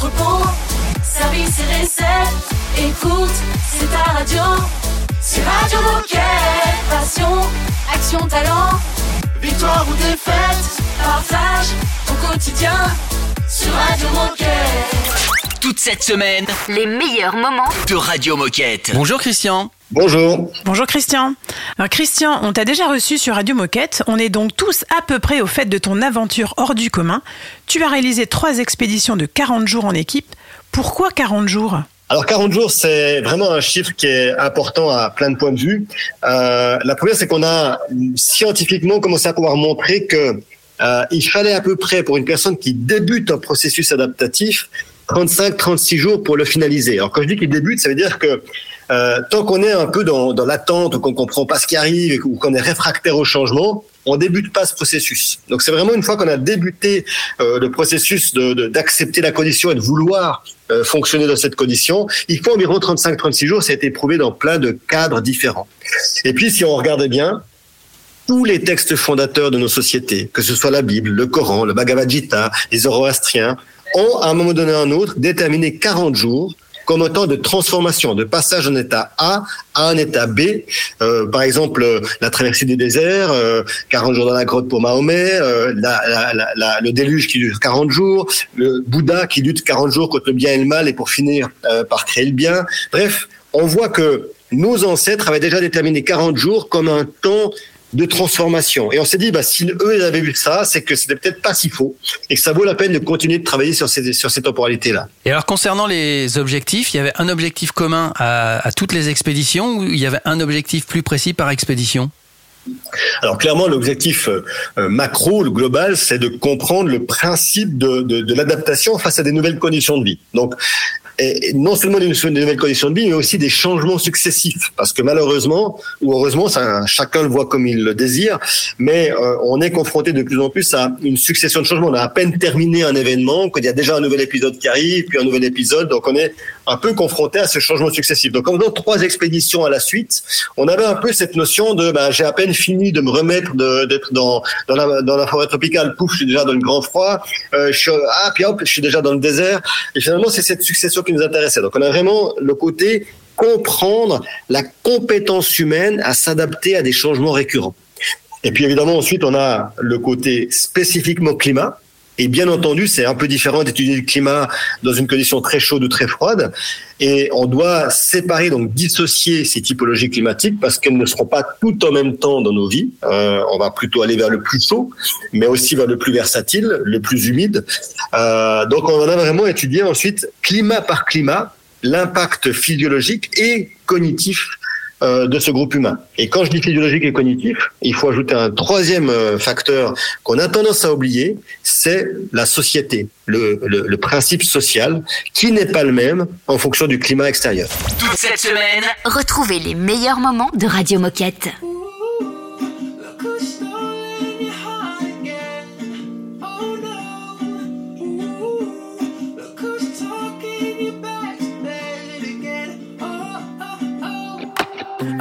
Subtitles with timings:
[0.00, 0.46] entrepôt,
[1.02, 2.56] service et recettes.
[2.78, 3.30] Écoute,
[3.70, 4.42] c'est ta radio.
[5.20, 6.20] C'est Radio Moquette.
[6.88, 7.40] Passion,
[7.92, 8.70] action, talent.
[9.42, 11.66] Victoire ou défaite, partage
[12.06, 12.76] ton quotidien
[13.48, 15.60] sur Radio Moquette.
[15.60, 18.92] Toute cette semaine, Les meilleurs moments de Radio Moquette.
[18.94, 19.70] Bonjour Christian.
[19.92, 20.52] Bonjour.
[20.64, 21.34] Bonjour Christian.
[21.76, 24.04] Alors Christian, on t'a déjà reçu sur Radio Moquette.
[24.06, 27.22] On est donc tous à peu près au fait de ton aventure hors du commun.
[27.66, 30.32] Tu as réalisé trois expéditions de 40 jours en équipe.
[30.70, 31.80] Pourquoi 40 jours?
[32.08, 35.58] Alors 40 jours, c'est vraiment un chiffre qui est important à plein de points de
[35.58, 35.86] vue.
[36.24, 37.80] Euh, la première, c'est qu'on a
[38.14, 40.40] scientifiquement commencé à pouvoir montrer que
[40.82, 44.68] euh, il fallait à peu près pour une personne qui débute un processus adaptatif
[45.08, 46.98] 35-36 jours pour le finaliser.
[46.98, 48.40] Alors quand je dis qu'il débute, ça veut dire que
[48.90, 52.36] euh, tant qu'on est un peu dans, l'attente, qu'on comprend pas ce qui arrive, ou
[52.36, 55.38] qu'on est réfractaire au changement, on débute pas ce processus.
[55.48, 57.04] Donc c'est vraiment une fois qu'on a débuté
[57.40, 61.54] euh, le processus de- de- d'accepter la condition et de vouloir euh, fonctionner dans cette
[61.56, 63.62] condition, il faut environ 35-36 jours.
[63.62, 65.68] Ça a été prouvé dans plein de cadres différents.
[66.24, 67.42] Et puis si on regarde bien,
[68.26, 71.72] tous les textes fondateurs de nos sociétés, que ce soit la Bible, le Coran, le
[71.74, 73.56] Bhagavad Gita, les Zoroastriens,
[73.94, 76.54] ont à un moment donné ou à un autre déterminé 40 jours
[76.90, 79.44] comme un temps de transformation, de passage d'un état A
[79.76, 80.40] à un état B.
[81.00, 84.80] Euh, par exemple, euh, la traversée du désert, euh, 40 jours dans la grotte pour
[84.80, 86.02] Mahomet, euh, la-
[86.34, 90.24] la- la- le déluge qui dure 40 jours, le Bouddha qui lutte 40 jours contre
[90.26, 92.66] le bien et le mal et pour finir euh, par créer le bien.
[92.90, 97.52] Bref, on voit que nos ancêtres avaient déjà déterminé 40 jours comme un temps
[97.92, 98.92] de transformation.
[98.92, 101.42] Et on s'est dit, bah, si eux, ils avaient vu ça, c'est que c'était peut-être
[101.42, 101.96] pas si faux
[102.28, 105.08] et que ça vaut la peine de continuer de travailler sur ces, sur ces temporalités-là.
[105.24, 109.08] Et alors concernant les objectifs, il y avait un objectif commun à, à toutes les
[109.08, 112.10] expéditions ou il y avait un objectif plus précis par expédition?
[113.22, 114.44] Alors clairement, l'objectif euh,
[114.88, 119.32] macro, le global, c'est de comprendre le principe de, de, de l'adaptation face à des
[119.32, 120.18] nouvelles conditions de vie.
[120.34, 120.54] Donc,
[121.20, 124.72] et non seulement des nouvelles conditions de vie, mais aussi des changements successifs.
[124.76, 126.46] Parce que malheureusement, ou heureusement,
[126.86, 128.38] chacun le voit comme il le désire,
[128.78, 131.88] mais euh, on est confronté de plus en plus à une succession de changements.
[131.88, 134.68] On a à peine terminé un événement, qu'il y a déjà un nouvel épisode qui
[134.68, 136.34] arrive, puis un nouvel épisode, donc on est
[136.66, 138.32] un peu confronté à ce changement successif.
[138.32, 140.22] Donc en faisant trois expéditions à la suite,
[140.56, 143.54] on avait un peu cette notion de ben, j'ai à peine fini de me remettre
[143.86, 147.22] d'être dans, dans la forêt tropicale, pouf, je suis déjà dans le grand froid,
[147.54, 149.60] euh, je suis, ah, puis hop, je suis déjà dans le désert.
[149.94, 151.60] Et finalement, c'est cette succession nous intéressait.
[151.60, 153.06] Donc on a vraiment le côté
[153.36, 157.74] comprendre la compétence humaine à s'adapter à des changements récurrents.
[158.44, 161.78] Et puis évidemment, ensuite, on a le côté spécifiquement climat.
[162.20, 164.46] Et bien entendu, c'est un peu différent d'étudier le climat
[164.82, 166.52] dans une condition très chaude ou très froide.
[167.00, 171.82] Et on doit séparer, donc dissocier ces typologies climatiques parce qu'elles ne seront pas toutes
[171.82, 172.90] en même temps dans nos vies.
[173.04, 174.90] Euh, on va plutôt aller vers le plus chaud,
[175.32, 177.64] mais aussi vers le plus versatile, le plus humide.
[178.12, 184.59] Euh, donc on en a vraiment étudié ensuite, climat par climat, l'impact physiologique et cognitif
[185.02, 185.98] euh, de ce groupe humain.
[186.18, 190.38] Et quand je dis physiologique et cognitif, il faut ajouter un troisième euh, facteur qu'on
[190.38, 195.02] a tendance à oublier, c'est la société, le, le, le principe social,
[195.32, 197.68] qui n'est pas le même en fonction du climat extérieur.
[197.98, 201.48] Toute cette semaine, Retrouvez les meilleurs moments de Radio Moquette.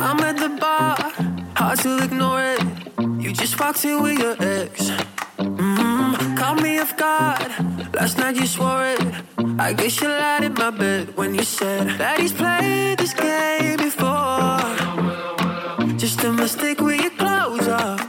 [0.02, 0.96] I'm at the bar,
[1.56, 2.62] hard to ignore it.
[3.22, 4.90] You just walked in with your ex.
[5.38, 7.52] Mm, caught me off guard.
[7.94, 9.02] Last night you swore it.
[9.60, 13.76] I guess you lied in my bed when you said that he's played this game
[13.76, 14.60] before.
[15.98, 18.09] Just a mistake with your clothes off.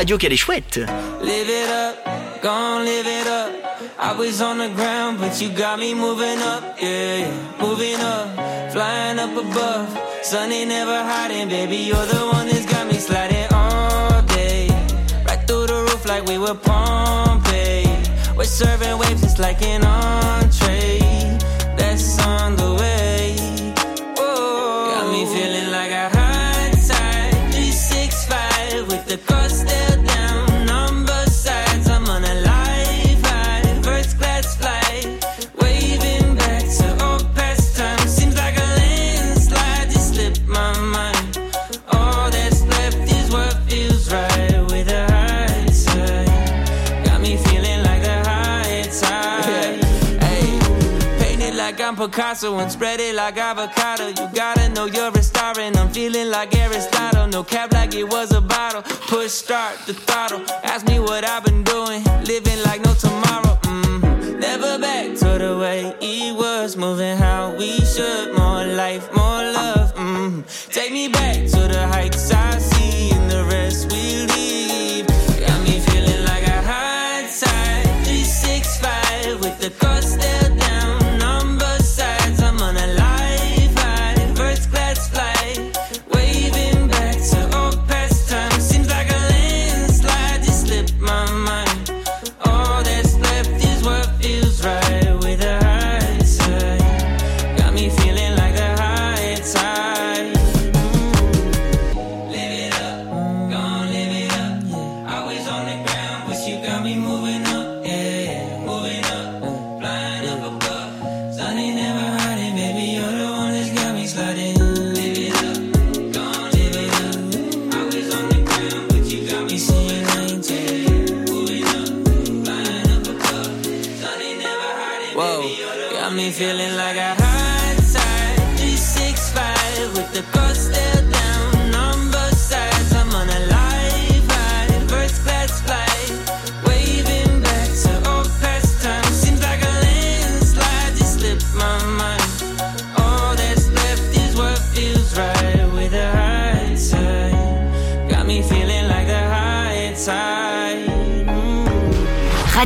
[0.00, 0.78] radio qu'elle est chouette.
[1.20, 1.94] Live it up,
[2.42, 3.50] gone live it up.
[3.98, 7.30] I was on the ground, but you got me moving up, yeah.
[7.60, 8.28] Moving up,
[8.72, 9.88] flying up above.
[10.22, 11.76] Sunny never hiding, baby.
[11.90, 14.68] You're the one that's got me sliding all day.
[15.26, 17.84] Right through the roof like we were Pompeii.
[18.38, 20.98] We're serving waves it's like an entree.
[21.76, 22.99] That's on the way.
[52.10, 54.08] Picasso and spread it like avocado.
[54.08, 57.28] You gotta know you're a star, and I'm feeling like Aristotle.
[57.28, 58.82] No cap like it was a bottle.
[58.82, 60.42] Push start the throttle.
[60.64, 62.02] Ask me what I've been doing.
[62.24, 63.54] Living like no tomorrow.
[63.62, 64.40] Mm.
[64.40, 66.76] Never back to the way it was.
[66.76, 68.34] Moving how we should.
[68.36, 69.94] More life, more love.
[69.94, 70.42] Mm.
[70.72, 71.59] Take me back to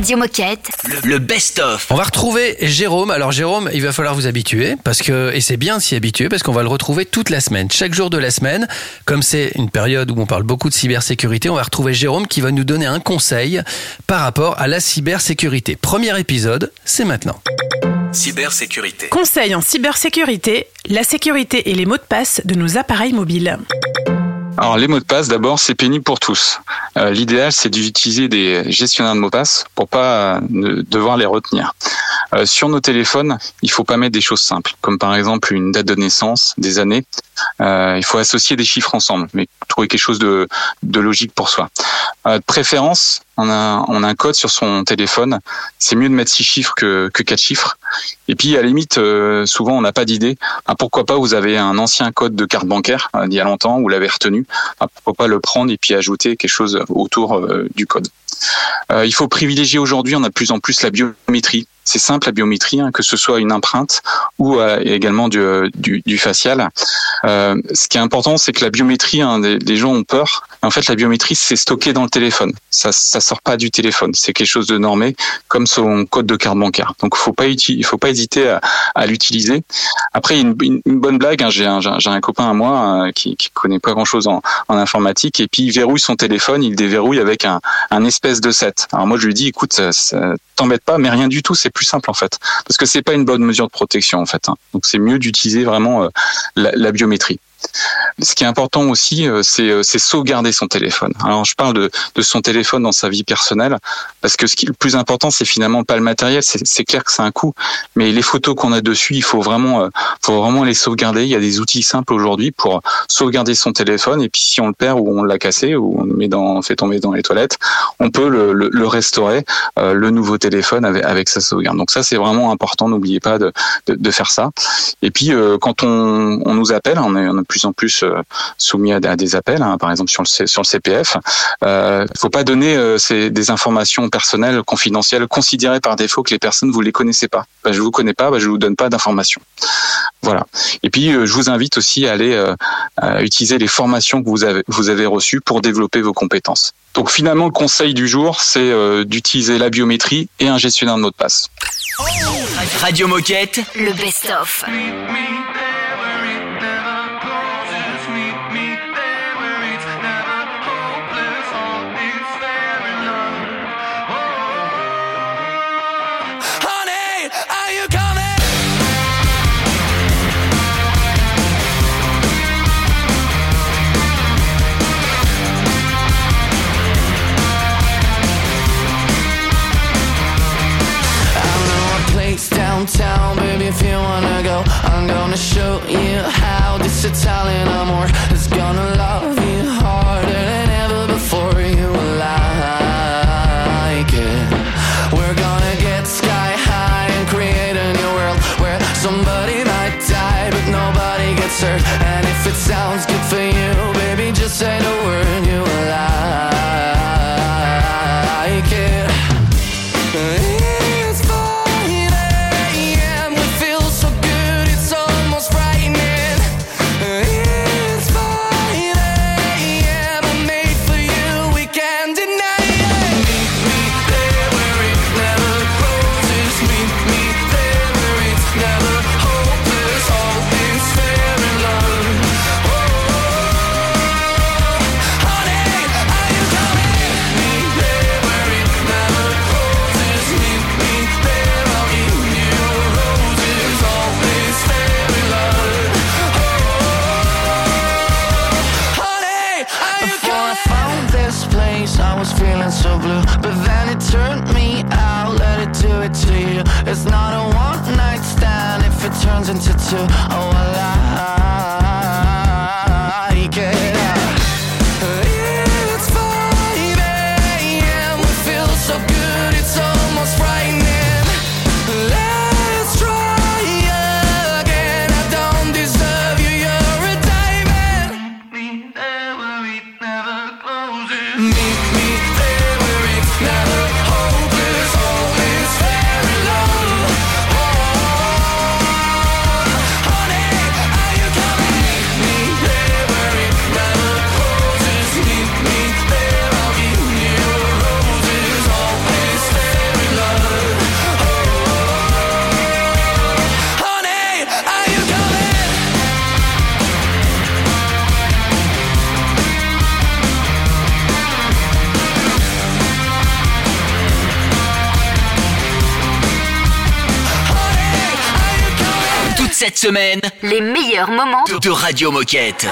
[0.05, 0.69] Radio Moquette.
[0.83, 1.87] Le, le best-of.
[1.89, 3.09] On va retrouver Jérôme.
[3.09, 6.29] Alors Jérôme, il va falloir vous habituer parce que et c'est bien de s'y habituer
[6.29, 8.67] parce qu'on va le retrouver toute la semaine, chaque jour de la semaine.
[9.05, 12.39] Comme c'est une période où on parle beaucoup de cybersécurité, on va retrouver Jérôme qui
[12.39, 13.63] va nous donner un conseil
[14.05, 15.75] par rapport à la cybersécurité.
[15.75, 17.41] Premier épisode, c'est maintenant.
[18.11, 19.07] Cybersécurité.
[19.07, 23.57] Conseil en cybersécurité, la sécurité et les mots de passe de nos appareils mobiles.
[24.57, 26.61] Alors les mots de passe, d'abord, c'est pénible pour tous.
[26.97, 31.25] Euh, L'idéal, c'est d'utiliser des gestionnaires de mots de passe pour pas euh, devoir les
[31.25, 31.73] retenir.
[32.33, 35.73] Euh, sur nos téléphones, il faut pas mettre des choses simples, comme par exemple une
[35.73, 37.05] date de naissance, des années.
[37.59, 40.47] Il faut associer des chiffres ensemble, mais trouver quelque chose de,
[40.83, 41.69] de logique pour soi.
[42.25, 45.39] De préférence, on a, un code sur son téléphone.
[45.79, 47.77] C'est mieux de mettre six chiffres que, quatre chiffres.
[48.27, 50.37] Et puis, à la limite, euh, souvent, on n'a pas d'idée.
[50.65, 53.43] Ah, pourquoi pas, vous avez un ancien code de carte bancaire euh, d'il y a
[53.43, 54.45] longtemps, vous l'avez retenu.
[54.79, 58.07] Ah, pourquoi pas le prendre et puis ajouter quelque chose autour euh, du code.
[58.91, 61.67] Euh, il faut privilégier aujourd'hui, on a de plus en plus la biométrie.
[61.83, 64.01] C'est simple la biométrie, hein, que ce soit une empreinte
[64.39, 66.69] ou également du, facial.
[67.23, 70.47] Ce qui est important, c'est que la biométrie, hein, les, les gens ont peur.
[70.63, 72.53] En fait, la biométrie, c'est stocké dans le téléphone.
[72.71, 72.91] Ça
[73.25, 74.11] sort pas du téléphone.
[74.13, 75.15] C'est quelque chose de normé,
[75.47, 76.93] comme son code de carte bancaire.
[77.01, 78.57] Donc, faut pas il faut pas hésiter
[78.95, 79.63] à, l'utiliser.
[80.13, 81.43] Après, une, une, bonne blague.
[81.43, 85.39] Hein, j'ai un, un- copain à moi euh, qui, connaît pas grand chose en, informatique
[85.39, 86.63] et puis il verrouille son téléphone.
[86.63, 87.59] Il déverrouille avec un,
[88.05, 88.87] espèce de set.
[88.91, 89.89] Alors moi, je lui dis, écoute, ça,
[90.55, 91.55] t'embête pas, mais rien du tout.
[91.55, 94.25] C'est plus simple en fait, parce que c'est pas une bonne mesure de protection en
[94.25, 94.47] fait.
[94.49, 94.55] hein.
[94.73, 96.09] Donc, c'est mieux d'utiliser vraiment euh,
[96.55, 97.39] la biométrie.
[98.21, 101.13] Ce qui est important aussi, euh, c'est euh, c'est sauvegarder son téléphone.
[101.23, 103.77] Alors, je parle de, de son téléphone dans sa vie personnelle,
[104.21, 106.41] parce que ce qui le plus important, c'est finalement pas le matériel.
[106.43, 107.53] C'est clair que c'est un coût,
[107.95, 109.89] mais les photos qu'on a dessus, il faut vraiment, euh,
[110.21, 111.23] faut vraiment les sauvegarder.
[111.23, 114.67] Il y a des outils simples aujourd'hui pour sauvegarder son téléphone, et puis si on
[114.67, 117.23] le perd ou on l'a cassé ou on le met dans, fait tomber dans les
[117.23, 117.57] toilettes,
[117.99, 119.43] on peut le, le, le restaurer,
[119.77, 121.77] le nouveau téléphone avec, avec sa sauvegarde.
[121.77, 122.87] Donc ça, c'est vraiment important.
[122.87, 123.51] N'oubliez pas de,
[123.87, 124.51] de, de faire ça.
[125.01, 128.21] Et puis quand on, on nous appelle, on est, on plus en plus euh,
[128.57, 131.17] soumis à, des appels, hein, par exemple sur le, CPF.
[131.63, 136.71] Euh, faut pas donner euh, des informations personnelles confidentielles considérées par défaut que les personnes
[136.71, 137.45] vous les connaissez pas.
[137.63, 139.41] Bah, je vous connais pas, bah, je vous donne pas d'informations.
[140.21, 140.45] Voilà.
[140.83, 142.35] Et puis euh, je vous invite aussi à aller
[143.19, 146.73] utiliser les formations que vous avez vous avez reçues pour développer vos compétences.
[146.93, 151.09] Donc finalement le conseil du jour c'est d'utiliser la biométrie et un gestionnaire de mot
[151.09, 151.49] de passe.
[152.81, 153.61] Radio Moquette.
[153.75, 154.63] Le best-of.
[185.35, 191.59] Gonna show you how this Italian amor is gonna love you harder than ever before.
[191.59, 191.91] You
[192.23, 192.53] like
[194.13, 194.47] it.
[195.11, 200.65] We're gonna get sky high and create a new world Where somebody might die but
[200.71, 201.83] nobody gets hurt.
[202.13, 205.25] And if it sounds good for you, baby, just say the word
[319.85, 322.65] semaine, Les meilleurs moments de, de Radio Moquette.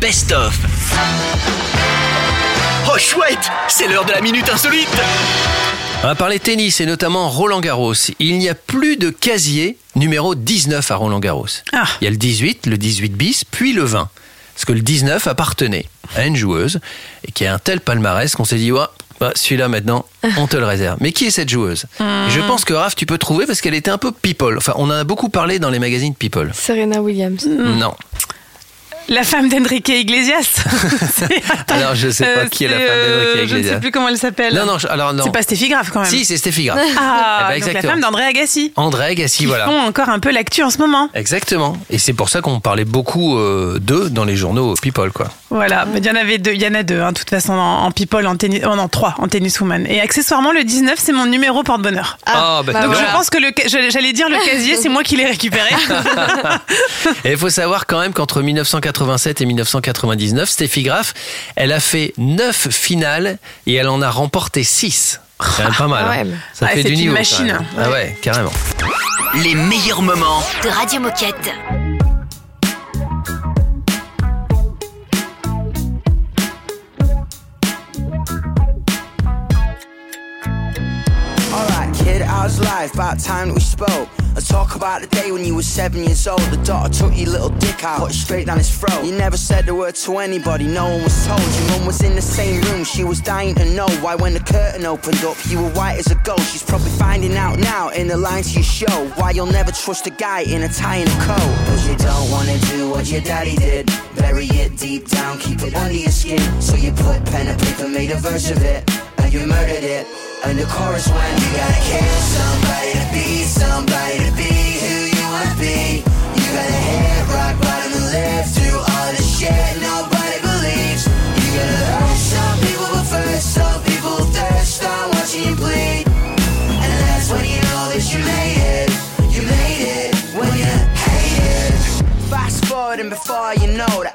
[0.00, 0.56] Best-of.
[2.86, 4.88] Oh chouette, c'est l'heure de la minute insolite.
[6.02, 7.94] On va parler tennis et notamment Roland Garros.
[8.20, 11.48] Il n'y a plus de casier numéro 19 à Roland Garros.
[11.72, 11.84] Ah.
[12.00, 14.08] Il y a le 18, le 18 bis, puis le 20.
[14.54, 16.78] Parce que le 19 appartenait à une joueuse
[17.26, 18.86] et qui a un tel palmarès qu'on s'est dit, ouais,
[19.18, 20.06] bah, celui-là maintenant,
[20.36, 20.98] on te le réserve.
[21.00, 21.86] Mais qui est cette joueuse?
[21.98, 24.56] Je pense que Raph, tu peux trouver parce qu'elle était un peu people.
[24.58, 26.52] Enfin, on en a beaucoup parlé dans les magazines people.
[26.54, 27.44] Serena Williams.
[27.46, 27.94] Non.
[29.10, 30.62] La femme d'Enrique Iglesias.
[31.68, 33.74] Alors, je sais pas qui est la femme d'Enrique euh, Je ne Iglesias.
[33.74, 34.54] sais plus comment elle s'appelle.
[34.54, 35.24] Non, non, je- alors non.
[35.24, 36.10] C'est pas Steffi Graf quand même.
[36.10, 36.78] Si, c'est Stéphie Graf.
[36.98, 38.72] Ah, Eh ben, donc la femme d'André Agassi.
[38.76, 39.64] André Agassi, Qui voilà.
[39.64, 41.08] font encore un peu l'actu en ce moment.
[41.14, 41.76] Exactement.
[41.88, 45.28] Et c'est pour ça qu'on parlait beaucoup euh, d'eux dans les journaux People, quoi.
[45.50, 47.30] Voilà, mais il y en avait deux, il y en a deux, hein, de toute
[47.30, 49.86] façon, en, en people, en tennis, oh non, trois, en tennis woman.
[49.88, 52.18] Et accessoirement, le 19, c'est mon numéro porte-bonheur.
[52.26, 53.08] Ah, bah, Donc voilà.
[53.08, 53.50] je pense que le,
[53.90, 55.70] j'allais dire le casier, c'est moi qui l'ai récupéré.
[57.24, 58.42] Et il faut savoir quand même qu'entre
[59.04, 61.14] 1987 et 1999, Steffi Graf,
[61.56, 65.20] elle a fait 9 finales et elle en a remporté 6.
[65.40, 66.04] C'est quand même pas mal.
[66.06, 66.16] Ah hein.
[66.18, 67.14] ouais, mais- Ça Ah, fait du une niveau.
[67.14, 67.58] machine.
[67.78, 68.52] Ah ouais, carrément.
[69.42, 70.42] Les meilleurs moments.
[70.64, 71.52] De Radio Moquette.
[81.52, 82.94] Alright, kid, how's life?
[82.94, 84.08] About time we spoke.
[84.38, 86.38] Let's talk about the day when you were seven years old.
[86.38, 89.04] The daughter took your little dick out, put it straight down his throat.
[89.04, 91.40] You never said a word to anybody, no one was told.
[91.40, 94.38] Your mum was in the same room, she was dying to know why when the
[94.38, 96.52] curtain opened up, you were white as a ghost.
[96.52, 100.06] She's probably finding out now in the lines to your show why you'll never trust
[100.06, 101.56] a guy in a tie and a coat.
[101.66, 103.90] Cause you don't wanna do what your daddy did.
[104.14, 106.38] Bury it deep down, keep it under your skin.
[106.62, 110.27] So you put pen and paper, made a verse of it, and you murdered it.
[110.44, 115.24] And the chorus went, you gotta kill somebody to be somebody to be who you
[115.34, 116.04] wanna be.
[116.06, 121.10] You gotta hit rock bottom and live through all the shit nobody believes.
[121.10, 126.06] You gotta hurt some people, but first some people thirst on watching you bleed.
[126.06, 128.90] And that's when you know that you made it.
[129.34, 130.70] You made it when you
[131.02, 131.74] hate it.
[132.30, 134.14] Fast forward and before you know the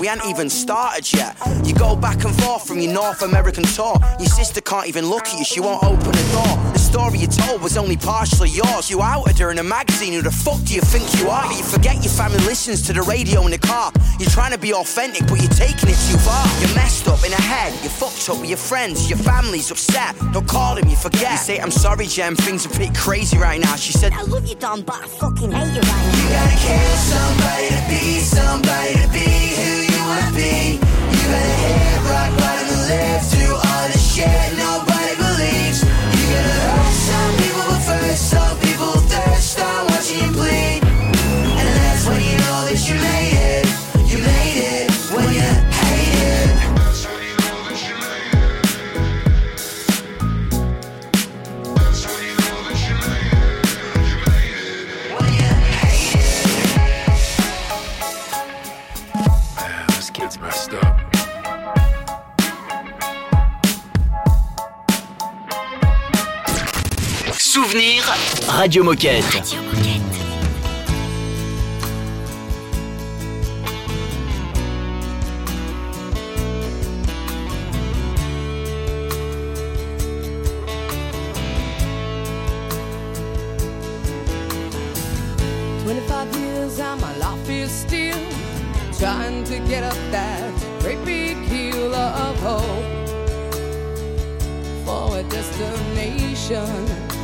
[0.00, 1.36] we ain't even started yet.
[1.64, 3.96] You go back and forth from your North American tour.
[4.18, 6.72] Your sister can't even look at you, she won't open the door.
[6.72, 8.88] The story you told was only partially yours.
[8.88, 11.46] You outed her in a magazine, who the fuck do you think you are?
[11.52, 13.92] You forget your family listens to the radio in the car.
[14.20, 16.46] You're trying to be authentic, but you're taking it too far.
[16.60, 20.14] You're messed up in the head, you're fucked up with your friends, your family's upset.
[20.32, 21.32] Don't call him, you forget.
[21.32, 23.74] You say, I'm sorry, Jem, things are pretty crazy right now.
[23.76, 26.22] She said, I love you, Don, but I fucking hate you right now.
[26.22, 29.33] you gotta kill somebody to be somebody to be
[32.88, 34.63] live through all the shit
[67.74, 68.04] Souvenir
[68.56, 69.24] Radio Moquette.
[85.82, 88.16] Twenty-five years and my life is still
[88.96, 92.84] trying to get up that great big hill of hope
[94.84, 97.23] for a destination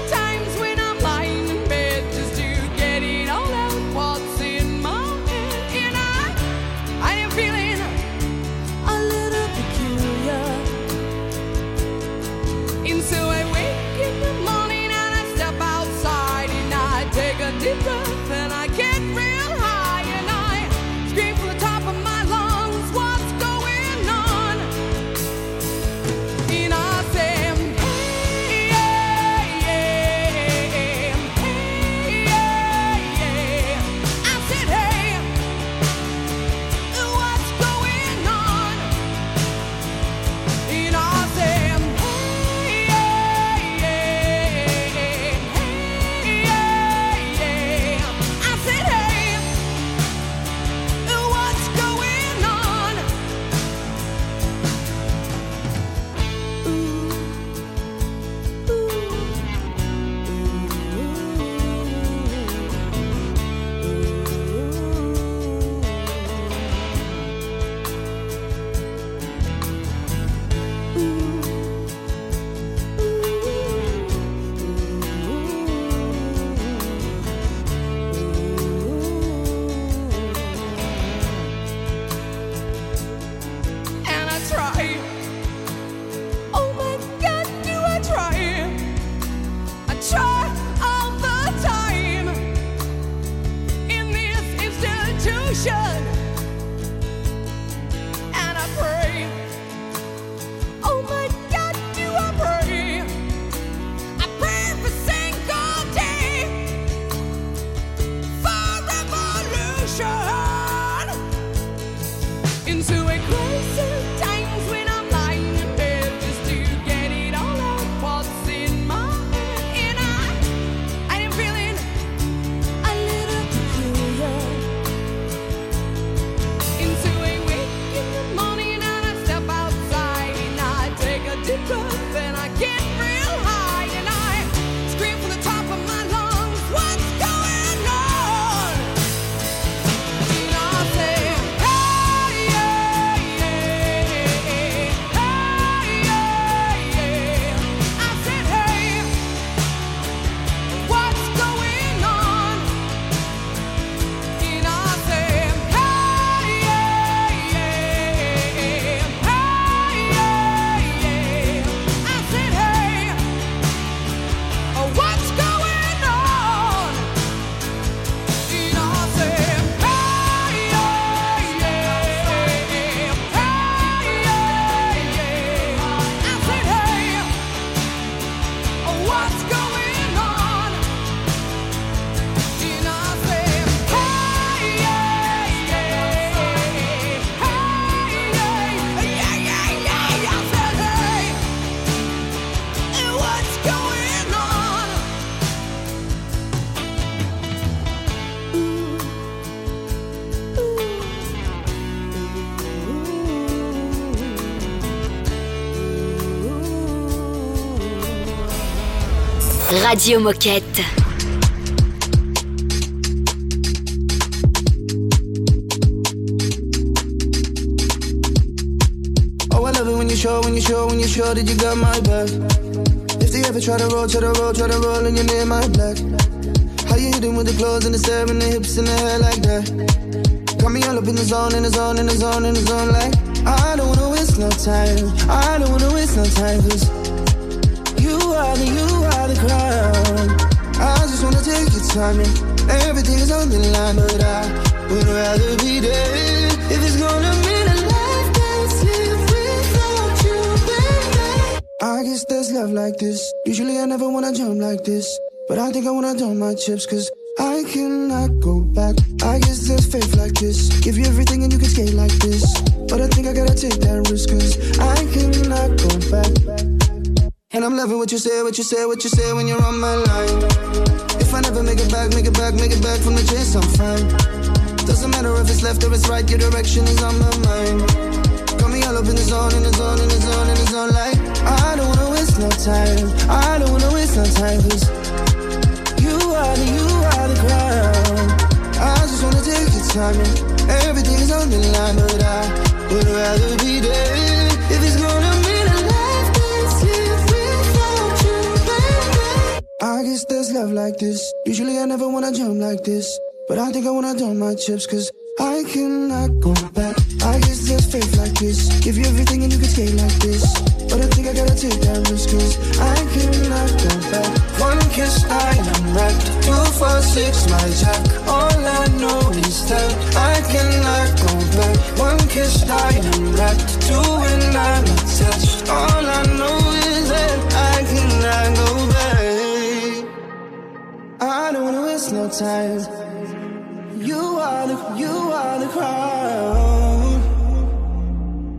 [95.51, 96.20] nation.
[209.71, 210.83] Radio Moquette.
[219.53, 221.55] Oh, I love it when you show, when you show, when you show that you
[221.55, 222.27] got my back.
[223.21, 225.45] If they ever try to roll, try to roll, try to roll, and you're near
[225.45, 225.97] my black.
[226.89, 229.19] How you hitting with the clothes and the stare and the hips and the hair
[229.19, 230.57] like that?
[230.59, 232.59] Got me all up in the zone, in the zone, in the zone, in the
[232.59, 233.15] zone, like
[233.47, 235.15] I don't wanna waste no time.
[235.31, 236.91] I don't wanna waste no time, cause
[238.03, 238.90] you are the, you
[241.43, 244.41] take your time and everything is on the line, but I
[244.89, 251.59] would rather be there if it's gonna mean a life that's lived without you, baby.
[251.81, 253.19] I guess there's love like this.
[253.45, 255.07] Usually I never wanna jump like this,
[255.47, 258.95] but I think I wanna dump my chips, cause I cannot go back.
[259.23, 260.69] I guess there's faith like this.
[260.81, 262.45] Give you everything and you can skate like this.
[262.89, 266.33] But I think I gotta take that risk, cause I cannot go back.
[267.53, 269.79] And I'm loving what you say, what you say, what you say when you're on
[269.79, 271.10] my line.
[271.31, 273.55] If I never make it back, make it back, make it back from the chase,
[273.55, 274.03] I'm fine.
[274.83, 277.87] Doesn't matter if it's left or it's right, your direction is on my mind.
[278.59, 280.67] Got me all up in the zone, in the zone, in the zone, in the
[280.67, 281.15] zone, like
[281.47, 283.07] I don't wanna waste no time.
[283.31, 284.83] I don't wanna waste no time, cause
[286.03, 288.27] you are the, you are the crown.
[288.75, 290.35] I just wanna take your time and
[290.83, 292.43] everything is on the line, but I
[292.91, 295.30] would rather be there if it's gonna
[300.01, 301.31] I guess there's love like this.
[301.45, 303.05] Usually I never wanna jump like this,
[303.47, 306.97] but I think I wanna dump my chips, cause I cannot go back.
[307.21, 308.65] I guess there's faith like this.
[308.79, 310.41] Give you everything and you can skate like this.
[310.89, 314.29] But I think I gotta take that risk, cause I cannot go back.
[314.57, 316.25] One kiss, I am wrecked.
[316.49, 318.01] Two, four, six, my jack.
[318.25, 321.77] All I know is that I cannot go back.
[322.01, 323.69] One kiss, I am wrecked.
[323.85, 325.69] Two, and I'm attached.
[325.69, 326.40] All I know
[332.27, 332.79] waste time.
[333.99, 337.21] You are the, you are the crown.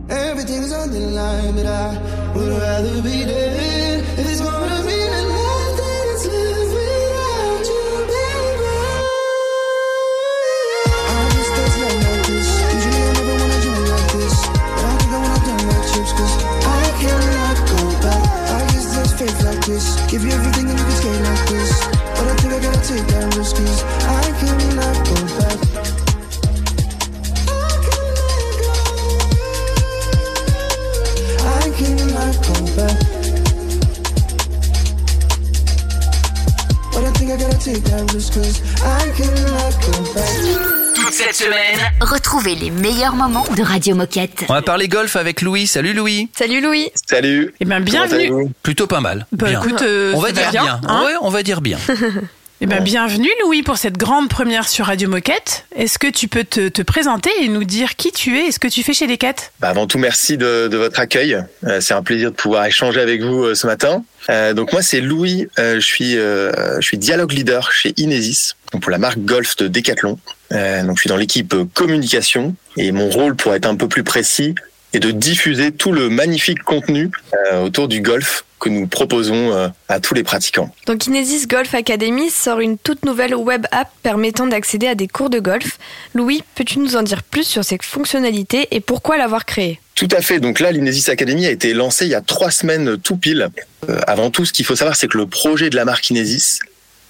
[0.09, 1.97] Everything's on the line, but I
[2.35, 7.85] would rather be dead If it's gonna be a life that is lived without you,
[8.11, 8.75] baby.
[11.09, 12.49] I guess there's love like this.
[12.73, 14.35] Usually I never wanna jump like this,
[14.75, 16.35] but I think I wanna dump my chips 'cause
[16.65, 18.23] I cannot go back.
[18.57, 19.85] I guess there's faith like this.
[20.11, 21.71] Give you everything and you can skate like this,
[22.23, 25.59] but I think I gotta take that risk 'cause I cannot go back.
[31.59, 32.97] I cannot go back.
[36.93, 40.72] But I think I gotta take that cause I cannot go back.
[41.13, 44.45] Toute cette semaine, Retrouvez les meilleurs moments de Radio Moquette.
[44.49, 45.67] On va parler golf avec Louis.
[45.67, 46.27] Salut Louis.
[46.35, 46.89] Salut Louis.
[47.07, 47.53] Salut.
[47.59, 48.47] Eh bien, bienvenue.
[48.63, 49.27] Plutôt pas mal.
[49.31, 49.61] Bah, Bien.
[49.61, 50.63] écoute, euh, on va ça dire va bien.
[50.63, 51.77] bien, hein Ouais, on va dire bien.
[52.61, 55.65] Eh ben, bienvenue Louis pour cette grande première sur Radio Moquette.
[55.75, 58.59] Est-ce que tu peux te, te présenter et nous dire qui tu es et ce
[58.59, 61.43] que tu fais chez les Quêtes Bah, avant tout, merci de, de votre accueil.
[61.65, 64.05] Euh, c'est un plaisir de pouvoir échanger avec vous euh, ce matin.
[64.29, 65.47] Euh, donc moi, c'est Louis.
[65.59, 68.55] Euh, je suis, euh, je suis dialogue leader chez Inesis.
[68.73, 70.19] Donc pour la marque Golf de Decathlon.
[70.51, 74.03] Euh, donc je suis dans l'équipe communication et mon rôle, pour être un peu plus
[74.03, 74.55] précis,
[74.93, 77.09] est de diffuser tout le magnifique contenu
[77.51, 80.73] euh, autour du golf que nous proposons euh, à tous les pratiquants.
[80.87, 85.29] Donc Inesis Golf Academy sort une toute nouvelle web app permettant d'accéder à des cours
[85.29, 85.77] de golf.
[86.13, 89.79] Louis, peux-tu nous en dire plus sur ses fonctionnalités et pourquoi l'avoir créée?
[89.95, 90.39] Tout à fait.
[90.39, 93.49] Donc là, l'Inesis Academy a été lancée il y a trois semaines tout pile.
[93.89, 96.59] Euh, avant tout, ce qu'il faut savoir, c'est que le projet de la marque Inesis,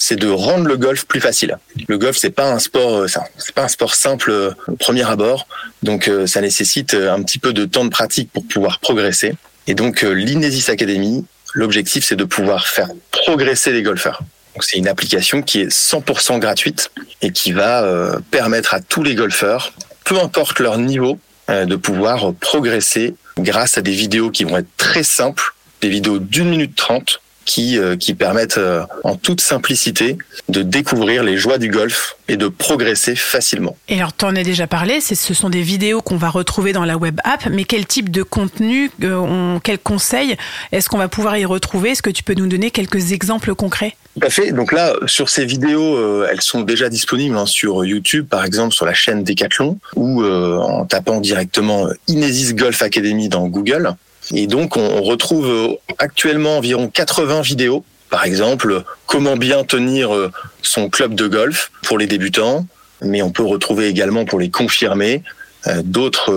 [0.04, 1.58] c'est de rendre le golf plus facile.
[1.88, 3.08] Le golf, c'est pas un sport, euh,
[3.56, 5.47] pas un sport simple euh, au premier abord.
[5.82, 9.34] Donc, euh, ça nécessite un petit peu de temps de pratique pour pouvoir progresser.
[9.66, 11.24] Et donc, l'Inesis Academy,
[11.54, 14.20] l'objectif, c'est de pouvoir faire progresser les golfeurs.
[14.60, 16.91] C'est une application qui est 100% gratuite
[17.22, 19.72] et qui va permettre à tous les golfeurs,
[20.04, 25.04] peu importe leur niveau, de pouvoir progresser grâce à des vidéos qui vont être très
[25.04, 30.18] simples, des vidéos d'une minute trente qui, euh, qui permettent euh, en toute simplicité
[30.50, 33.76] de découvrir les joies du golf et de progresser facilement.
[33.89, 36.74] Et alors, tu en as déjà parlé, c'est- ce sont des vidéos qu'on va retrouver
[36.74, 40.36] dans la web app, mais quel type de contenu, euh, on, quels conseils
[40.72, 41.91] est-ce qu'on va pouvoir y retrouver?
[41.91, 43.96] Est-ce que tu peux nous donner quelques exemples concrets?
[44.20, 44.52] Tout à fait.
[44.52, 48.74] Donc là, sur ces vidéos, euh, elles sont déjà disponibles hein, sur YouTube, par exemple
[48.74, 53.96] sur la chaîne Decathlon, ou euh, en tapant directement Inesis Golf Academy dans Google.
[54.32, 57.84] Et donc, on, retrouve euh, actuellement environ 80 vidéos.
[58.10, 62.66] Par exemple, comment bien tenir euh, son club de golf pour les débutants,
[63.02, 65.24] mais on peut retrouver également pour les confirmés
[65.68, 66.32] euh, d'autres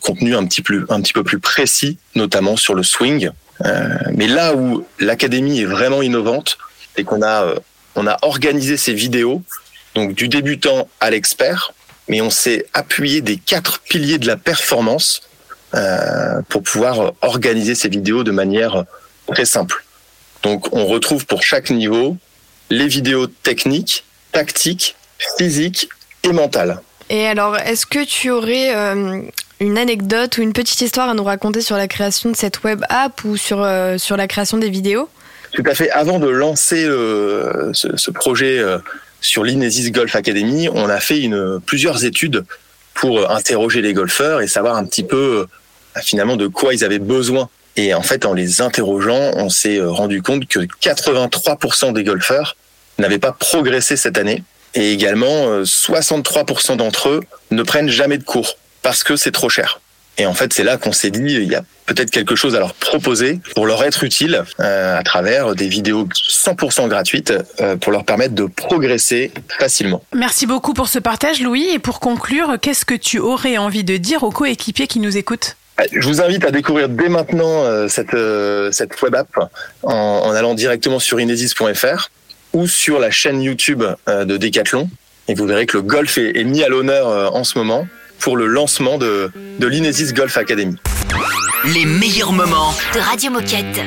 [0.00, 3.30] contenus un petit peu plus précis, notamment sur le swing.
[4.14, 6.56] Mais là où l'académie est vraiment innovante,
[6.96, 7.54] c'est qu'on a
[7.96, 9.42] a organisé ces vidéos
[9.94, 11.72] donc du débutant à l'expert,
[12.08, 15.22] mais on s'est appuyé des quatre piliers de la performance
[16.48, 18.84] pour pouvoir organiser ces vidéos de manière
[19.28, 19.84] très simple.
[20.42, 22.16] Donc on retrouve pour chaque niveau
[22.70, 24.96] les vidéos techniques, tactiques,
[25.36, 25.88] physiques
[26.24, 26.80] et mentales.
[27.10, 29.20] Et alors, est-ce que tu aurais euh,
[29.58, 32.82] une anecdote ou une petite histoire à nous raconter sur la création de cette web
[32.88, 35.08] app ou sur, euh, sur la création des vidéos?
[35.52, 35.90] Tout à fait.
[35.90, 38.78] Avant de lancer euh, ce, ce projet euh,
[39.20, 42.44] sur l'Inesis Golf Academy, on a fait une, plusieurs études
[42.94, 45.46] pour euh, interroger les golfeurs et savoir un petit peu
[45.96, 47.48] euh, finalement de quoi ils avaient besoin.
[47.76, 52.56] Et en fait, en les interrogeant, on s'est euh, rendu compte que 83% des golfeurs
[52.98, 54.42] n'avaient pas progressé cette année.
[54.74, 57.20] Et également, euh, 63% d'entre eux
[57.50, 59.80] ne prennent jamais de cours parce que c'est trop cher.
[60.18, 62.58] Et en fait, c'est là qu'on s'est dit, il y a peut-être quelque chose à
[62.58, 67.90] leur proposer pour leur être utile euh, à travers des vidéos 100% gratuites euh, pour
[67.90, 70.02] leur permettre de progresser facilement.
[70.14, 71.68] Merci beaucoup pour ce partage, Louis.
[71.72, 75.56] Et pour conclure, qu'est-ce que tu aurais envie de dire aux coéquipiers qui nous écoutent?
[75.92, 79.50] Je vous invite à découvrir dès maintenant euh, cette, euh, cette web app
[79.82, 82.10] en, allant directement sur inesis.fr
[82.52, 84.90] ou sur la chaîne YouTube euh, de Decathlon.
[85.28, 87.86] Et vous verrez que le golf est, mis à l'honneur en ce moment
[88.18, 90.76] pour le lancement de, de l'Inesis Golf Academy.
[91.72, 92.74] Les meilleurs moments.
[92.94, 93.80] De Radio Moquette.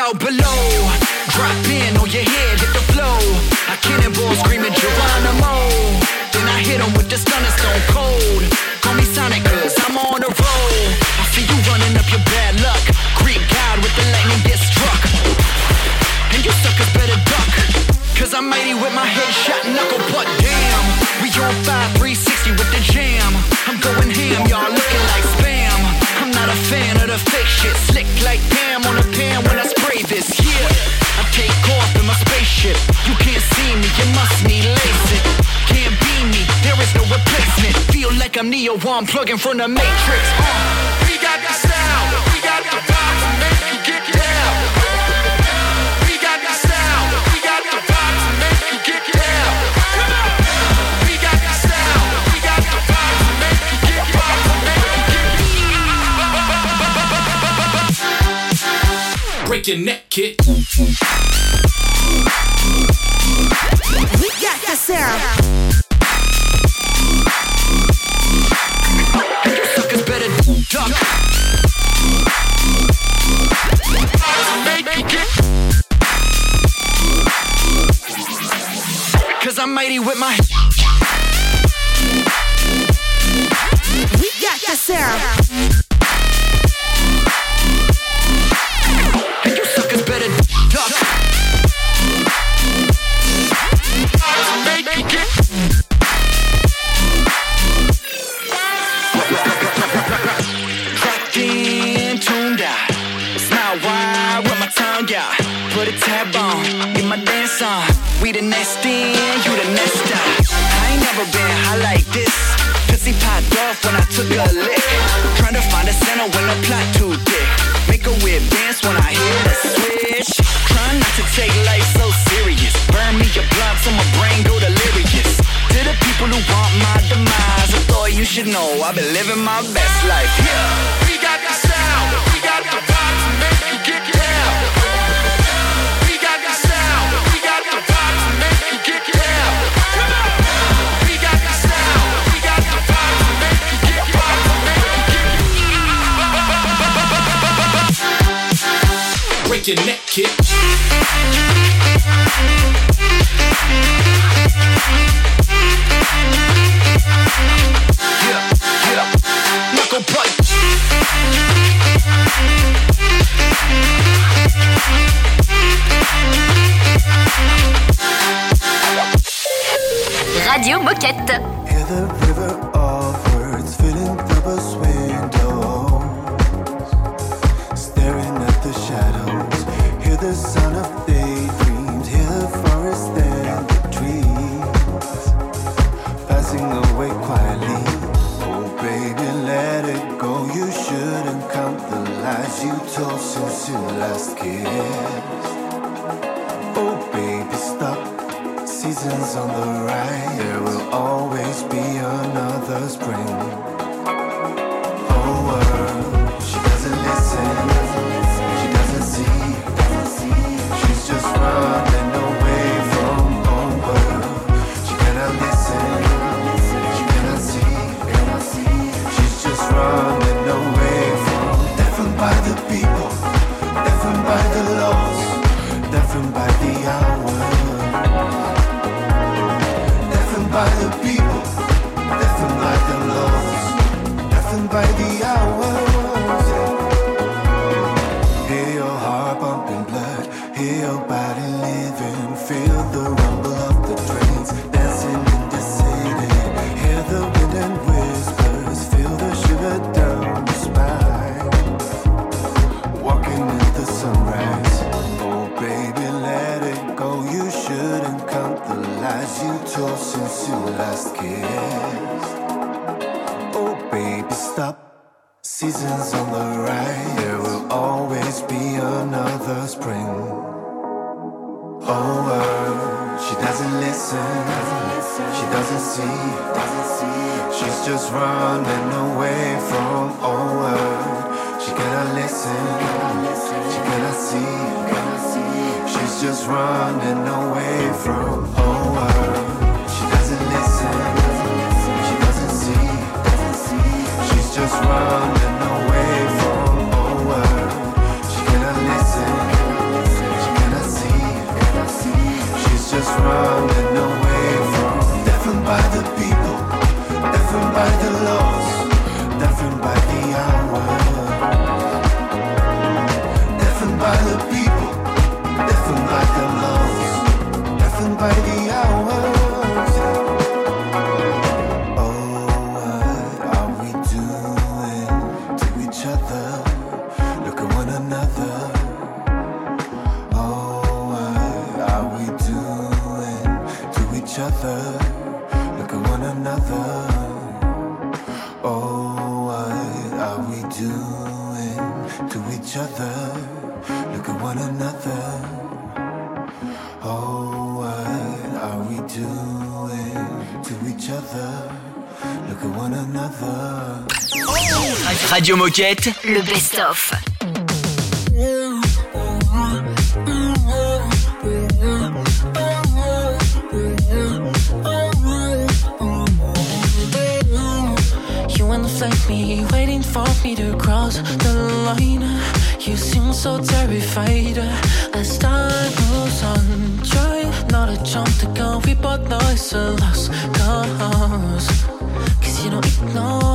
[0.00, 0.64] Out below.
[1.36, 3.20] Drop in on your head, hit the flow.
[3.68, 5.52] I cannonball screaming Geronimo.
[6.32, 8.42] Then I hit him with the stunner stone cold.
[8.80, 10.80] Call me Sonic, cause I'm on a roll.
[11.20, 12.84] I see you running up your bad luck.
[13.20, 15.02] Greek God with the lightning get struck.
[16.32, 17.52] And you suckers better duck.
[18.16, 20.28] Cause I'm mighty with my headshot knuckle butt.
[20.40, 20.84] Damn,
[21.20, 23.32] we on 5 360 with the jam.
[23.68, 25.76] I'm going ham, y'all looking like spam.
[26.24, 27.76] I'm not a fan of the fake shit.
[27.88, 30.28] Slick like Pam on a pan when I spray this.
[30.40, 32.76] Yeah, I take off in my spaceship.
[33.06, 35.22] You can't see me, you must need LASIK.
[35.68, 37.76] Can't be me, there is no replacement.
[37.92, 40.24] Feel like I'm Neo, I'm plugging from the Matrix.
[40.38, 43.79] Uh, we got the sound, we got the vibe to make you
[59.60, 60.36] Break your neck, kid.
[60.46, 60.54] We
[64.40, 65.20] got the sound.
[69.74, 70.28] Suckers better
[70.70, 70.88] duck.
[74.64, 75.28] Make you get.
[79.42, 80.38] Cause I'm mighty with my.
[84.18, 85.69] We got the sound.
[105.80, 106.60] put a tab on,
[106.92, 107.80] get my dance on.
[108.20, 110.44] We the next in, you the next out.
[110.52, 112.36] I ain't never been high like this.
[112.92, 114.84] Pussy popped off when I took a lick.
[115.40, 117.48] Trying to find a center when the plot too thick.
[117.88, 120.30] Make a weird dance when I hit the switch.
[120.68, 122.76] Trying not to take life so serious.
[122.92, 125.32] Burn me your blood so my brain go delirious.
[125.72, 129.40] To the people who want my demise, I thought you should know I've been living
[129.40, 130.28] my best life.
[130.44, 131.69] Yeah, we got the.
[149.76, 150.30] Get.
[159.74, 160.30] Knuckle.
[170.46, 171.38] Radio Moquette.
[171.68, 172.59] Hear the river
[194.00, 194.66] last kiss.
[196.82, 198.00] Oh, baby, stop
[198.66, 200.38] seasons on the rise.
[200.38, 203.69] There will always be another spring.
[260.00, 262.36] Since you last kissed.
[263.54, 264.76] Oh baby, stop.
[265.42, 270.08] Seasons on the rise, there will always be another spring.
[271.92, 274.32] Oh, world, she doesn't listen,
[275.36, 276.18] she doesn't see,
[277.58, 281.60] she's just running away from oh world.
[281.62, 282.64] She cannot listen,
[283.72, 284.56] she cannot see,
[285.92, 289.49] she's just running away from oh world.
[303.18, 303.89] Running
[342.80, 343.16] other?
[344.12, 345.22] Look at one another.
[347.02, 350.16] Oh, what are we doing
[350.66, 351.50] to each other?
[352.48, 354.06] Look at one another.
[355.32, 356.06] Radio Moquette.
[356.24, 357.29] Le best-of.
[373.40, 374.58] So terrified
[375.14, 377.00] as time moves on.
[377.02, 381.66] Try not to jump the gun, we both know it's a lost cause.
[382.42, 383.49] Cause you don't ignore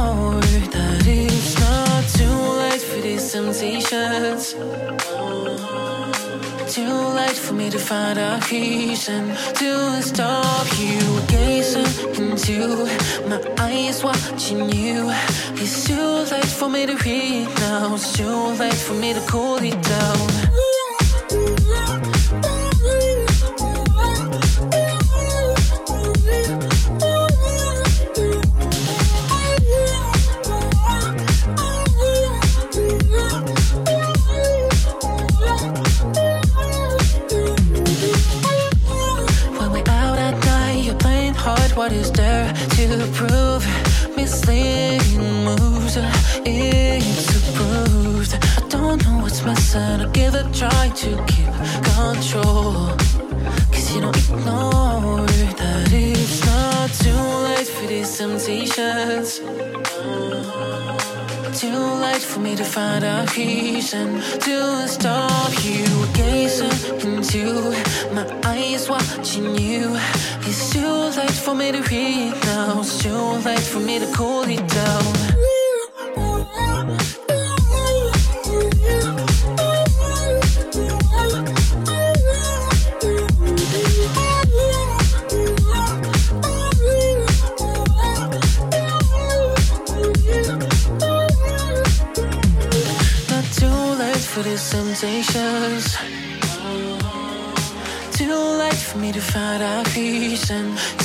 [7.45, 11.85] for me to find a reason to stop you gazing
[12.15, 12.85] into
[13.29, 15.11] my eyes, watching you.
[15.53, 17.93] It's too late for me to read now.
[17.93, 20.44] It's too late for me to cool it down.
[62.65, 67.71] Find a reason to stop you gazing into
[68.13, 69.95] my eyes, watching you.
[70.41, 72.79] It's too late for me to read now.
[72.79, 75.24] It's too late for me to cool it down.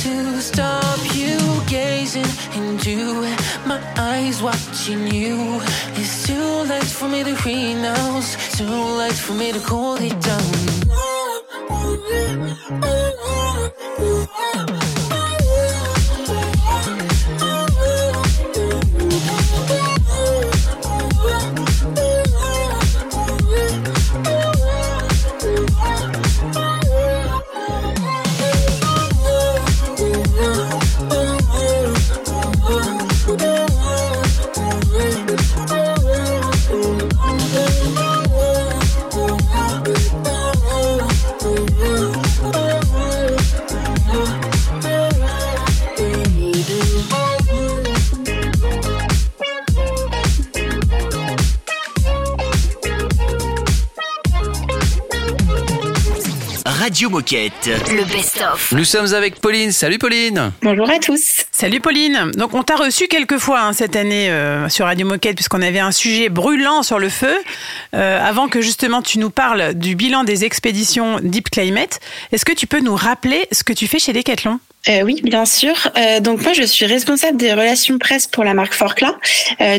[0.03, 3.21] To stop you gazing into
[3.65, 5.61] my eyes, watching you.
[5.95, 8.35] It's too late for me to.
[8.35, 8.65] It's too
[9.01, 10.51] late for me to cool it down.
[57.01, 57.65] Radio Moquette.
[57.65, 58.73] Le best-of.
[58.73, 59.71] Nous sommes avec Pauline.
[59.71, 60.51] Salut Pauline.
[60.61, 61.45] Bonjour à tous.
[61.61, 62.31] Salut Pauline.
[62.33, 65.77] Donc on t'a reçu quelques fois hein, cette année euh, sur Radio Moquette puisqu'on avait
[65.77, 67.35] un sujet brûlant sur le feu.
[67.93, 71.99] Euh, avant que justement tu nous parles du bilan des expéditions Deep Climate,
[72.31, 74.59] est-ce que tu peux nous rappeler ce que tu fais chez Decathlon?
[74.89, 75.75] Euh, oui, bien sûr.
[76.21, 79.13] Donc moi, je suis responsable des relations presse pour la marque Forclaz,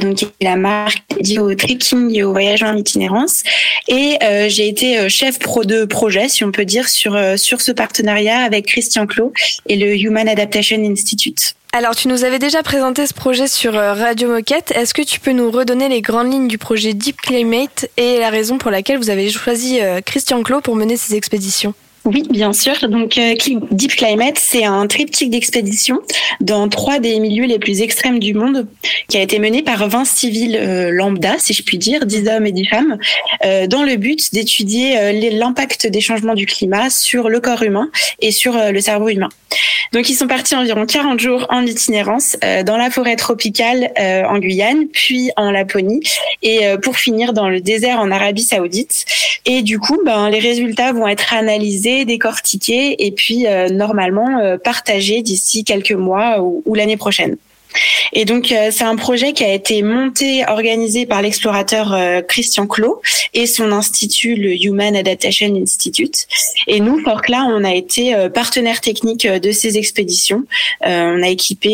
[0.01, 3.43] donc qui est la marque dédiée au trekking et au voyage en itinérance.
[3.89, 8.39] Et j'ai été chef pro de projet, si on peut dire, sur sur ce partenariat
[8.39, 9.33] avec Christian Clot
[9.67, 11.57] et le Human Adaptation Institute.
[11.75, 14.73] Alors, tu nous avais déjà présenté ce projet sur euh, Radio Moquette.
[14.73, 18.29] Est-ce que tu peux nous redonner les grandes lignes du projet Deep Climate et la
[18.29, 21.73] raison pour laquelle vous avez choisi euh, Christian Clot pour mener ces expéditions?
[22.05, 22.89] Oui, bien sûr.
[22.89, 23.35] Donc, euh,
[23.71, 26.01] Deep Climate, c'est un triptyque d'expédition
[26.41, 28.67] dans trois des milieux les plus extrêmes du monde,
[29.09, 32.47] qui a été mené par 20 civils euh, lambda, si je puis dire, 10 hommes
[32.47, 32.99] et 10 femmes,
[33.45, 37.89] euh, dans le but d'étudier l'impact des changements du climat sur le corps humain
[38.21, 39.29] et sur le cerveau humain.
[39.93, 44.89] Donc, ils sont partis environ 40 jours en itinérance dans la forêt tropicale en Guyane,
[44.89, 46.01] puis en Laponie,
[46.43, 49.05] et pour finir dans le désert en Arabie Saoudite.
[49.45, 54.59] Et du coup, ben, les résultats vont être analysés, décortiqués, et puis euh, normalement euh,
[54.59, 57.37] partagés d'ici quelques mois ou, l'année prochaine.
[58.13, 62.67] Et donc, euh, c'est un projet qui a été monté, organisé par l'explorateur euh, Christian
[62.67, 63.01] Clot
[63.33, 66.27] et son institut, le Human Adaptation Institute.
[66.67, 70.45] Et nous, Forclaz, on a été partenaire technique de ces expéditions.
[70.85, 71.71] On a équipé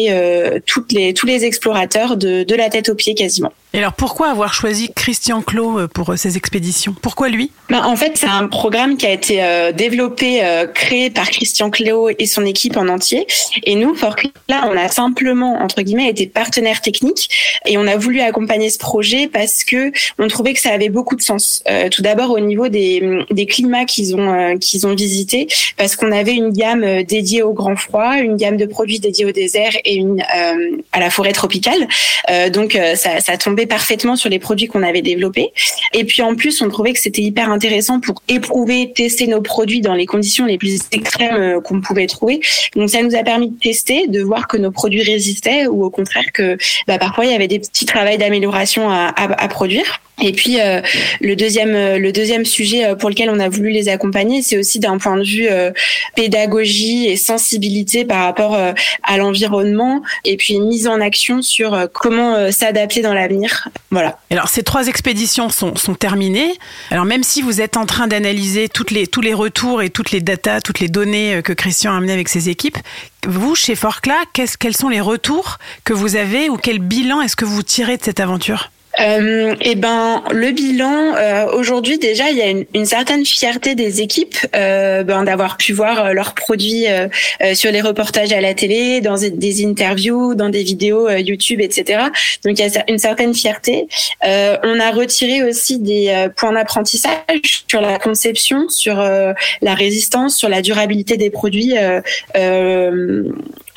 [0.90, 3.52] les, tous les explorateurs de, de la tête aux pieds quasiment.
[3.74, 6.94] Et alors pourquoi avoir choisi Christian Clot euh, pour euh, ces expéditions?
[7.02, 7.52] Pourquoi lui?
[7.68, 11.68] Ben, en fait, c'est un programme qui a été euh, développé, euh, créé par Christian
[11.68, 13.26] Cléo et son équipe en entier.
[13.64, 17.28] Et nous, Forclaz, on a simplement, entre guillemets, été partenaire technique
[17.66, 21.14] et on a voulu accompagner ce projet parce que on trouvait que ça avait beaucoup
[21.14, 21.62] de sens.
[21.68, 25.46] Euh, tout d'abord au niveau des, des climats qu'ils ont euh, qu'ils ont visités,
[25.76, 29.26] parce qu'on avait une gamme euh, dédiée au grand froid, une gamme de produits dédiés
[29.26, 31.86] au désert et euh, à la forêt tropicale.
[32.30, 33.36] Euh, donc euh, ça, ça
[33.66, 35.52] parfaitement sur les produits qu'on avait développés.
[35.94, 39.80] Et puis en plus, on trouvait que c'était hyper intéressant pour éprouver, tester nos produits
[39.80, 42.40] dans les conditions les plus extrêmes euh, qu'on pouvait trouver.
[42.76, 45.90] Donc ça nous a permis de tester, de voir que nos produits résistaient ou au
[45.90, 46.56] contraire que
[46.86, 50.00] bah, parfois il y avait des petits travaux d'amélioration à produire.
[50.20, 50.80] Et puis euh,
[51.20, 54.58] le deuxième euh, le deuxième sujet euh, pour lequel on a voulu les accompagner, c'est
[54.58, 55.70] aussi d'un point de vue euh,
[56.16, 58.72] pédagogie et sensibilité par rapport euh,
[59.04, 63.68] à l'environnement et puis mise en action sur comment s'adapter dans l'avenir.
[63.90, 64.18] Voilà.
[64.30, 66.52] Alors ces trois expéditions sont, sont terminées.
[66.90, 70.10] Alors même si vous êtes en train d'analyser toutes les, tous les retours et toutes
[70.10, 72.78] les datas, toutes les données que Christian a amenées avec ses équipes,
[73.26, 77.36] vous chez Forclaz, qu'est-ce- quels sont les retours que vous avez ou quel bilan est-ce
[77.36, 78.70] que vous tirez de cette aventure?
[79.00, 83.74] Euh, et ben le bilan euh, aujourd'hui déjà il y a une, une certaine fierté
[83.74, 87.06] des équipes euh, ben, d'avoir pu voir euh, leurs produits euh,
[87.42, 92.00] euh, sur les reportages à la télé, dans des- interviews, dans des vidéos YouTube, etc.
[92.44, 93.88] Donc il y a une certaine fierté.
[94.22, 100.62] On a retiré aussi des points d'apprentissage sur la conception, sur la résistance, sur la
[100.62, 101.74] durabilité des produits.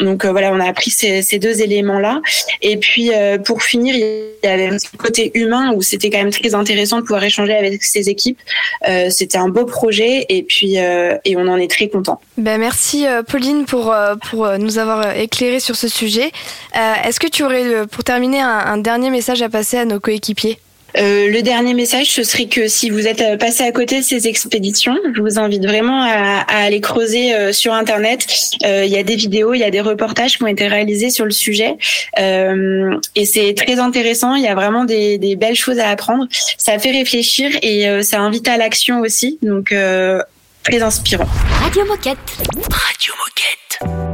[0.01, 2.21] Donc euh, voilà, on a appris ces, deux éléments-là.
[2.61, 6.31] Et puis euh, pour finir, il y avait un côté humain où c'était quand même
[6.31, 8.39] très intéressant de pouvoir échanger avec ces équipes.
[8.87, 12.19] Euh, c'était un beau projet et puis et on en est très content.
[12.37, 13.93] Ben, merci Pauline pour,
[14.59, 16.31] nous avoir éclairé sur ce sujet.
[16.73, 20.57] Est-ce que tu aurais, pour terminer, un dernier message à passer à nos coéquipiers?
[20.97, 24.03] Euh, le dernier message, ce serait que si vous êtes euh, passé à côté de
[24.03, 28.27] ces expéditions, je vous invite vraiment à, à aller creuser euh, sur Internet.
[28.65, 31.09] Euh, Il y a des vidéos, il y a des reportages qui ont été réalisés
[31.09, 31.75] sur le sujet.
[32.19, 34.35] Euh, et c'est très intéressant.
[34.35, 36.27] Il y a vraiment des, des belles choses à apprendre.
[36.57, 39.39] Ça fait réfléchir et euh, ça invite à l'action aussi.
[39.41, 40.21] Donc, euh,
[40.63, 41.27] très inspirant.
[41.63, 42.17] Radio Moquette.
[42.69, 44.10] Radio Moquette.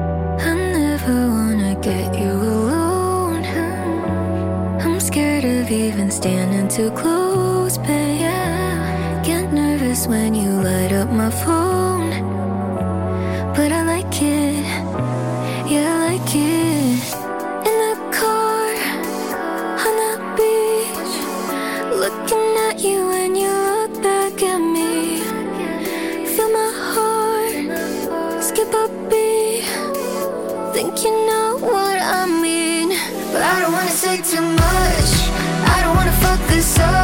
[5.71, 9.21] Even standing too close, but yeah.
[9.25, 12.09] Get nervous when you light up my phone.
[13.55, 14.63] But I like it,
[15.69, 17.03] yeah, I like it.
[17.67, 18.67] In the car,
[19.85, 21.15] on the beach,
[22.03, 25.19] looking at you and you look back at me.
[26.33, 29.65] Feel my heart skip a beat.
[30.73, 32.89] Think you know what I mean,
[33.33, 35.16] but I don't wanna say too much
[36.47, 36.96] the sun.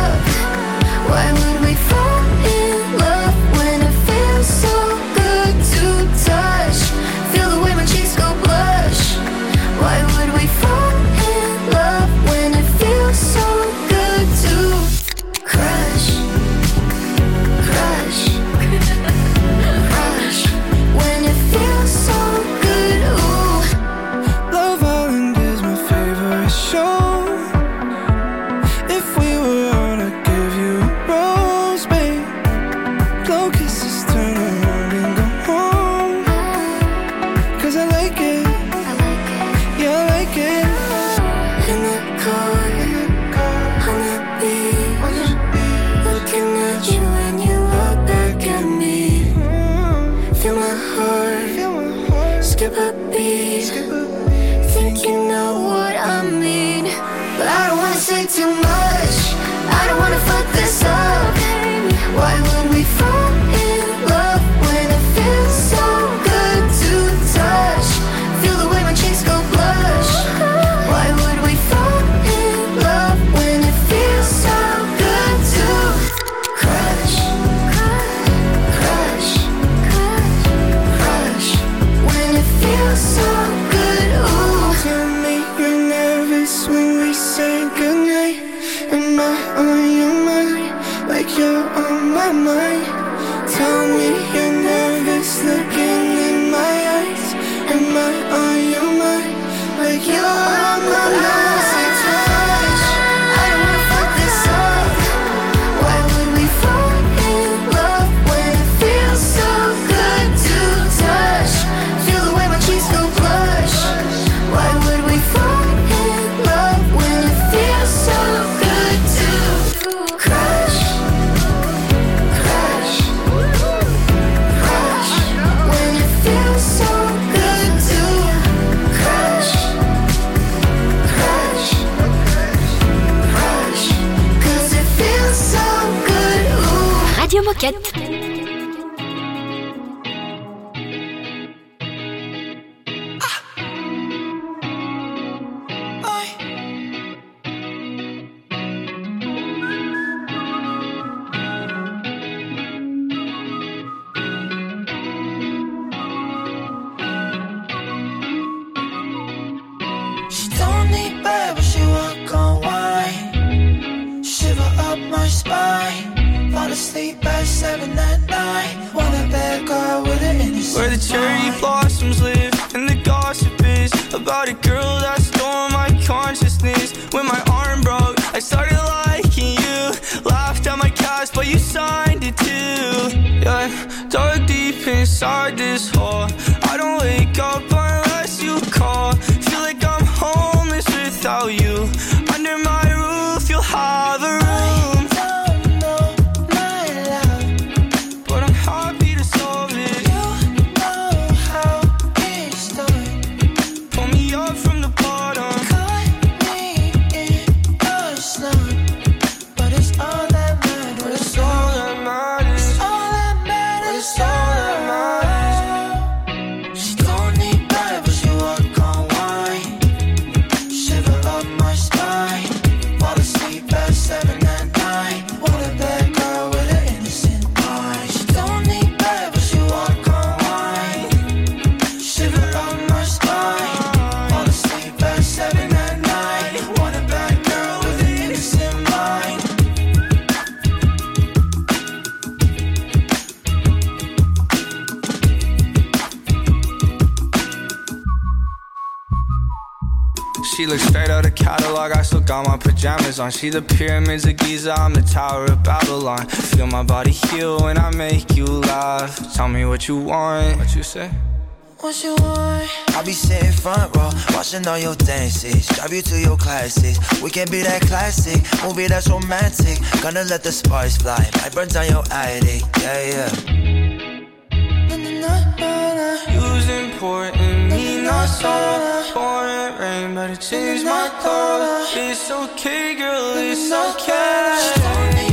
[252.84, 253.32] pajamas on.
[253.32, 256.28] See the pyramids of Giza, I'm the Tower of Babylon.
[256.28, 259.34] Feel my body heal when I make you laugh.
[259.34, 260.58] Tell me what you want.
[260.58, 261.10] What you say?
[261.80, 262.70] What you want?
[262.98, 265.66] I be sitting front row, watching all your dances.
[265.68, 267.00] Drive you to your classes.
[267.22, 269.80] We can be that classic movie that's romantic.
[270.02, 272.64] Gonna let the sparks fly, might burn down your attic.
[272.82, 273.62] Yeah, yeah.
[276.34, 281.86] You's important, me not soda Pouring rain, but it changed my color.
[281.95, 285.33] It's okay, girl, it's okay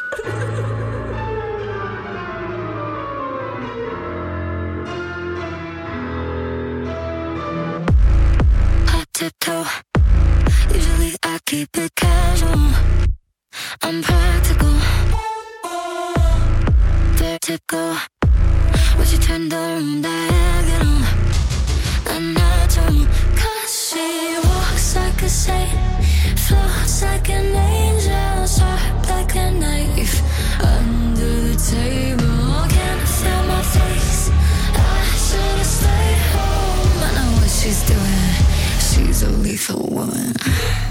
[39.23, 40.90] a lethal woman.